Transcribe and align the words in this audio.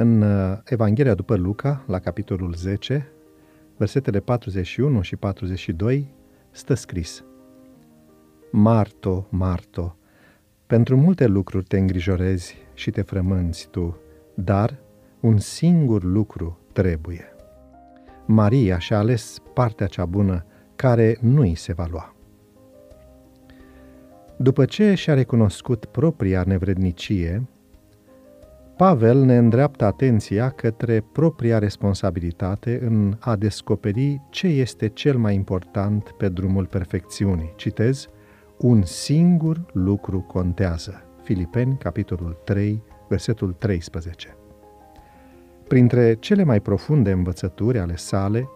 În 0.00 0.22
uh, 0.22 0.58
Evanghelia 0.64 1.14
după 1.14 1.36
Luca, 1.36 1.84
la 1.86 1.98
capitolul 1.98 2.54
10, 2.54 3.12
versetele 3.76 4.20
41 4.20 5.00
și 5.00 5.16
42, 5.16 6.14
stă 6.50 6.74
scris 6.74 7.24
Marto, 8.50 9.26
Marto, 9.30 9.96
pentru 10.66 10.96
multe 10.96 11.26
lucruri 11.26 11.64
te 11.64 11.78
îngrijorezi 11.78 12.56
și 12.74 12.90
te 12.90 13.02
frămânți 13.02 13.68
tu, 13.70 13.96
dar 14.34 14.78
un 15.20 15.38
singur 15.38 16.02
lucru 16.02 16.58
trebuie. 16.72 17.36
Maria 18.26 18.78
și-a 18.78 18.98
ales 18.98 19.38
partea 19.54 19.86
cea 19.86 20.04
bună 20.04 20.44
care 20.76 21.18
nu 21.20 21.40
îi 21.40 21.54
se 21.54 21.72
va 21.72 21.86
lua. 21.90 22.14
După 24.36 24.64
ce 24.64 24.94
și-a 24.94 25.14
recunoscut 25.14 25.84
propria 25.84 26.44
nevrednicie, 26.46 27.48
Pavel 28.80 29.18
ne 29.18 29.36
îndreaptă 29.36 29.84
atenția 29.84 30.50
către 30.50 31.04
propria 31.12 31.58
responsabilitate 31.58 32.80
în 32.82 33.16
a 33.18 33.36
descoperi 33.36 34.20
ce 34.30 34.46
este 34.46 34.88
cel 34.88 35.18
mai 35.18 35.34
important 35.34 36.14
pe 36.18 36.28
drumul 36.28 36.66
perfecțiunii. 36.66 37.52
Citez, 37.56 38.08
un 38.58 38.82
singur 38.82 39.60
lucru 39.72 40.20
contează. 40.20 41.02
Filipeni, 41.22 41.76
capitolul 41.78 42.36
3, 42.44 42.82
versetul 43.08 43.52
13. 43.58 44.36
Printre 45.68 46.14
cele 46.14 46.44
mai 46.44 46.60
profunde 46.60 47.10
învățături 47.10 47.78
ale 47.78 47.96
sale, 47.96 48.48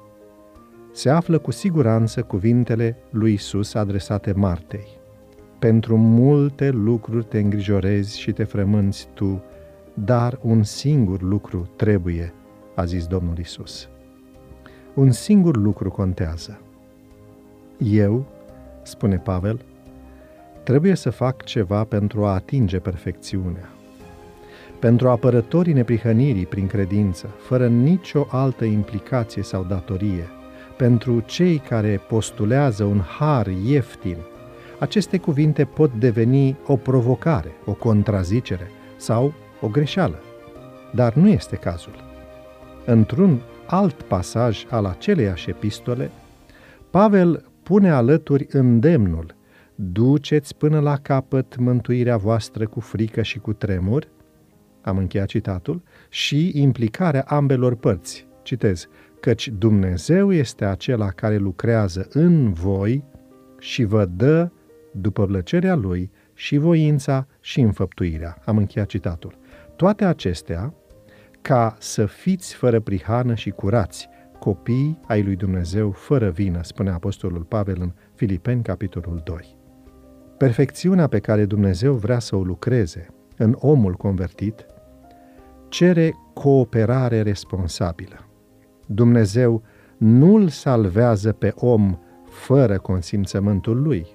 se 0.93 1.11
află 1.11 1.39
cu 1.39 1.51
siguranță 1.51 2.23
cuvintele 2.23 2.97
lui 3.11 3.33
Isus 3.33 3.75
adresate 3.75 4.33
Martei. 4.33 4.87
Pentru 5.59 5.97
multe 5.97 6.71
lucruri 6.71 7.25
te 7.25 7.39
îngrijorezi 7.39 8.21
și 8.21 8.33
te 8.33 8.45
frămânți 8.45 9.09
tu, 9.15 9.43
dar 9.95 10.39
un 10.43 10.63
singur 10.63 11.23
lucru 11.23 11.69
trebuie, 11.77 12.33
a 12.75 12.85
zis 12.85 13.07
Domnul 13.07 13.39
Isus. 13.39 13.89
Un 14.95 15.11
singur 15.11 15.57
lucru 15.57 15.91
contează. 15.91 16.61
Eu, 17.79 18.25
spune 18.83 19.17
Pavel, 19.17 19.61
trebuie 20.63 20.95
să 20.95 21.11
fac 21.11 21.43
ceva 21.43 21.85
pentru 21.85 22.25
a 22.25 22.35
atinge 22.35 22.79
perfecțiunea. 22.79 23.69
Pentru 24.79 25.09
apărătorii 25.09 25.73
neprihănirii 25.73 26.47
prin 26.47 26.67
credință, 26.67 27.27
fără 27.27 27.69
nicio 27.69 28.27
altă 28.31 28.65
implicație 28.65 29.43
sau 29.43 29.65
datorie, 29.65 30.29
pentru 30.77 31.21
cei 31.21 31.59
care 31.59 32.01
postulează 32.09 32.85
un 32.85 33.01
har 33.01 33.47
ieftin, 33.47 34.17
aceste 34.79 35.19
cuvinte 35.19 35.65
pot 35.65 35.93
deveni 35.93 36.57
o 36.67 36.77
provocare, 36.77 37.51
o 37.65 37.73
contrazicere 37.73 38.71
sau 38.97 39.35
o 39.65 39.69
greșeală. 39.69 40.19
Dar 40.93 41.15
nu 41.15 41.29
este 41.29 41.57
cazul. 41.57 41.95
Într-un 42.87 43.41
alt 43.67 44.03
pasaj 44.03 44.65
al 44.71 44.85
aceleiași 44.85 45.51
epistole, 45.51 46.11
Pavel 46.91 47.45
pune 47.63 47.91
alături 47.91 48.47
îndemnul 48.51 49.35
Duceți 49.75 50.57
până 50.57 50.81
la 50.81 50.97
capăt 50.97 51.57
mântuirea 51.57 52.17
voastră 52.17 52.67
cu 52.67 52.81
frică 52.81 53.23
și 53.23 53.39
cu 53.39 53.53
tremur, 53.53 54.09
am 54.83 54.99
încheiat 54.99 55.27
citatul, 55.27 55.83
și 56.09 56.51
implicarea 56.55 57.25
ambelor 57.27 57.75
părți. 57.75 58.27
Citez, 58.43 58.89
căci 59.21 59.49
Dumnezeu 59.49 60.33
este 60.33 60.65
acela 60.65 61.09
care 61.09 61.37
lucrează 61.37 62.09
în 62.11 62.53
voi 62.53 63.05
și 63.59 63.85
vă 63.85 64.05
dă, 64.05 64.51
după 64.93 65.27
plăcerea 65.27 65.75
Lui, 65.75 66.11
și 66.35 66.57
voința 66.57 67.27
și 67.41 67.61
înfăptuirea. 67.61 68.39
Am 68.45 68.57
încheiat 68.57 68.89
citatul. 68.89 69.39
Toate 69.77 70.05
acestea 70.05 70.75
ca 71.43 71.77
să 71.79 72.07
fiți 72.07 72.55
fără 72.55 72.81
prihană 72.81 73.35
și 73.35 73.51
curați, 73.51 74.09
copii 74.39 75.01
ai 75.07 75.23
lui 75.23 75.37
Dumnezeu 75.37 75.91
fără 75.91 76.31
vină, 76.31 76.63
spune 76.63 76.91
Apostolul 76.91 77.43
Pavel 77.43 77.77
în 77.81 77.93
Filipeni, 78.15 78.63
capitolul 78.63 79.21
2. 79.25 79.57
Perfecțiunea 80.39 81.07
pe 81.07 81.19
care 81.19 81.45
Dumnezeu 81.45 81.95
vrea 81.95 82.19
să 82.19 82.37
o 82.37 82.43
lucreze 82.43 83.07
în 83.37 83.57
omul 83.59 83.95
convertit 83.95 84.67
cere 85.69 86.15
cooperare 86.35 87.23
responsabilă. 87.23 88.29
Dumnezeu 88.87 89.63
nu 89.97 90.35
îl 90.35 90.49
salvează 90.49 91.33
pe 91.33 91.53
om 91.57 91.99
fără 92.25 92.79
consimțământul 92.79 93.83
lui. 93.83 94.07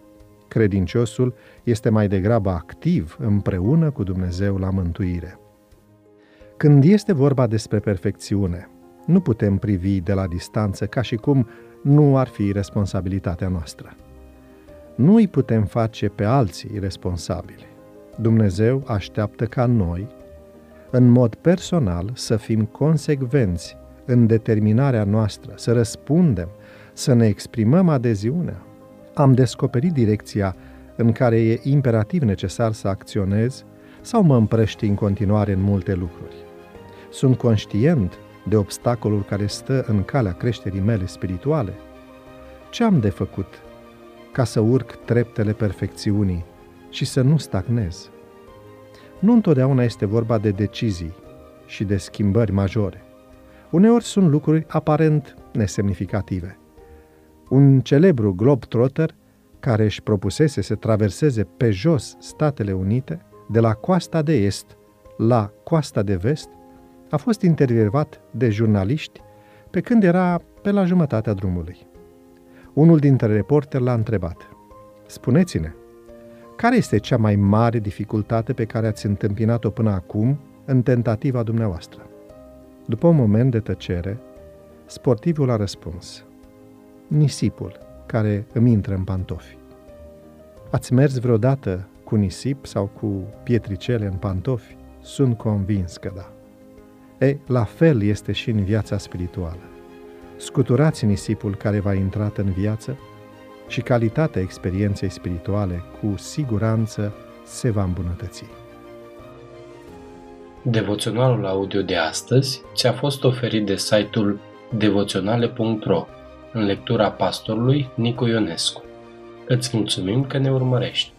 Credinciosul 0.47 1.33
este 1.63 1.89
mai 1.89 2.07
degrabă 2.07 2.49
activ 2.49 3.17
împreună 3.19 3.91
cu 3.91 4.03
Dumnezeu 4.03 4.57
la 4.57 4.69
mântuire. 4.69 5.39
Când 6.59 6.83
este 6.83 7.13
vorba 7.13 7.47
despre 7.47 7.79
perfecțiune, 7.79 8.69
nu 9.05 9.19
putem 9.19 9.57
privi 9.57 10.01
de 10.01 10.13
la 10.13 10.27
distanță 10.27 10.85
ca 10.85 11.01
și 11.01 11.15
cum 11.15 11.47
nu 11.81 12.17
ar 12.17 12.27
fi 12.27 12.51
responsabilitatea 12.51 13.47
noastră. 13.47 13.95
Nu 14.95 15.15
îi 15.15 15.27
putem 15.27 15.63
face 15.63 16.07
pe 16.07 16.23
alții 16.23 16.79
responsabili. 16.79 17.65
Dumnezeu 18.21 18.83
așteaptă 18.87 19.45
ca 19.45 19.65
noi, 19.65 20.07
în 20.91 21.09
mod 21.09 21.35
personal, 21.35 22.11
să 22.13 22.35
fim 22.35 22.65
consecvenți 22.65 23.77
în 24.05 24.27
determinarea 24.27 25.03
noastră, 25.03 25.53
să 25.55 25.71
răspundem, 25.73 26.49
să 26.93 27.13
ne 27.13 27.27
exprimăm 27.27 27.89
adeziunea. 27.89 28.61
Am 29.13 29.33
descoperit 29.33 29.93
direcția 29.93 30.55
în 30.95 31.11
care 31.11 31.41
e 31.41 31.59
imperativ 31.63 32.21
necesar 32.21 32.71
să 32.71 32.87
acționez 32.87 33.65
sau 34.01 34.23
mă 34.23 34.35
împrăști 34.35 34.85
în 34.85 34.95
continuare 34.95 35.51
în 35.51 35.61
multe 35.61 35.93
lucruri. 35.93 36.47
Sunt 37.09 37.37
conștient 37.37 38.19
de 38.47 38.55
obstacolul 38.55 39.23
care 39.23 39.45
stă 39.45 39.83
în 39.87 40.03
calea 40.03 40.33
creșterii 40.33 40.79
mele 40.79 41.05
spirituale. 41.05 41.73
Ce 42.69 42.83
am 42.83 42.99
de 42.99 43.09
făcut 43.09 43.61
ca 44.31 44.43
să 44.43 44.59
urc 44.59 44.91
treptele 44.91 45.51
perfecțiunii 45.53 46.45
și 46.89 47.05
să 47.05 47.21
nu 47.21 47.37
stagnez? 47.37 48.09
Nu 49.19 49.33
întotdeauna 49.33 49.83
este 49.83 50.05
vorba 50.05 50.37
de 50.37 50.49
decizii 50.49 51.13
și 51.65 51.83
de 51.83 51.97
schimbări 51.97 52.51
majore. 52.51 53.03
Uneori 53.69 54.03
sunt 54.03 54.29
lucruri 54.29 54.65
aparent 54.67 55.35
nesemnificative. 55.53 56.59
Un 57.49 57.79
celebru 57.79 58.33
globetrotter 58.33 59.15
care 59.59 59.83
își 59.83 60.03
propusese 60.03 60.61
să 60.61 60.75
traverseze 60.75 61.43
pe 61.43 61.71
jos 61.71 62.15
Statele 62.19 62.71
Unite, 62.71 63.21
de 63.49 63.59
la 63.59 63.73
coasta 63.73 64.21
de 64.21 64.33
est 64.33 64.77
la 65.17 65.51
coasta 65.63 66.01
de 66.01 66.15
vest, 66.15 66.49
a 67.09 67.17
fost 67.17 67.41
intervievat 67.41 68.21
de 68.31 68.49
jurnaliști 68.49 69.21
pe 69.69 69.81
când 69.81 70.03
era 70.03 70.41
pe 70.61 70.71
la 70.71 70.85
jumătatea 70.85 71.33
drumului. 71.33 71.77
Unul 72.73 72.97
dintre 72.97 73.33
reporteri 73.33 73.83
l-a 73.83 73.93
întrebat, 73.93 74.49
Spuneți-ne, 75.05 75.73
care 76.55 76.75
este 76.75 76.97
cea 76.97 77.17
mai 77.17 77.35
mare 77.35 77.79
dificultate 77.79 78.53
pe 78.53 78.65
care 78.65 78.87
ați 78.87 79.05
întâmpinat-o 79.05 79.69
până 79.69 79.89
acum 79.89 80.39
în 80.65 80.81
tentativa 80.81 81.43
dumneavoastră? 81.43 82.07
După 82.85 83.07
un 83.07 83.15
moment 83.15 83.51
de 83.51 83.59
tăcere, 83.59 84.17
sportivul 84.85 85.49
a 85.49 85.55
răspuns, 85.55 86.23
nisipul 87.07 87.79
care 88.05 88.45
îmi 88.53 88.71
intră 88.71 88.95
în 88.95 89.03
pantofi. 89.03 89.57
Ați 90.71 90.93
mers 90.93 91.17
vreodată 91.17 91.87
cu 92.03 92.15
nisip 92.15 92.65
sau 92.65 92.85
cu 92.99 93.23
pietricele 93.43 94.05
în 94.05 94.15
pantofi? 94.15 94.75
Sunt 95.01 95.37
convins 95.37 95.97
că 95.97 96.11
da. 96.15 96.31
E, 97.19 97.37
la 97.47 97.63
fel 97.63 98.01
este 98.01 98.31
și 98.31 98.49
în 98.49 98.63
viața 98.63 98.97
spirituală. 98.97 99.59
Scuturați 100.37 101.05
nisipul 101.05 101.55
care 101.55 101.79
v-a 101.79 101.93
intrat 101.93 102.37
în 102.37 102.51
viață 102.51 102.97
și 103.67 103.81
calitatea 103.81 104.41
experienței 104.41 105.09
spirituale 105.09 105.83
cu 106.01 106.17
siguranță 106.17 107.13
se 107.45 107.69
va 107.69 107.83
îmbunătăți. 107.83 108.43
Devoționalul 110.61 111.45
audio 111.45 111.81
de 111.81 111.95
astăzi 111.95 112.61
ți-a 112.73 112.91
fost 112.91 113.23
oferit 113.23 113.65
de 113.65 113.75
site-ul 113.75 114.39
devoționale.ro 114.77 116.07
în 116.53 116.65
lectura 116.65 117.11
pastorului 117.11 117.89
Nicu 117.95 118.25
Ionescu. 118.25 118.83
Îți 119.47 119.77
mulțumim 119.77 120.25
că 120.25 120.37
ne 120.37 120.51
urmărești! 120.51 121.11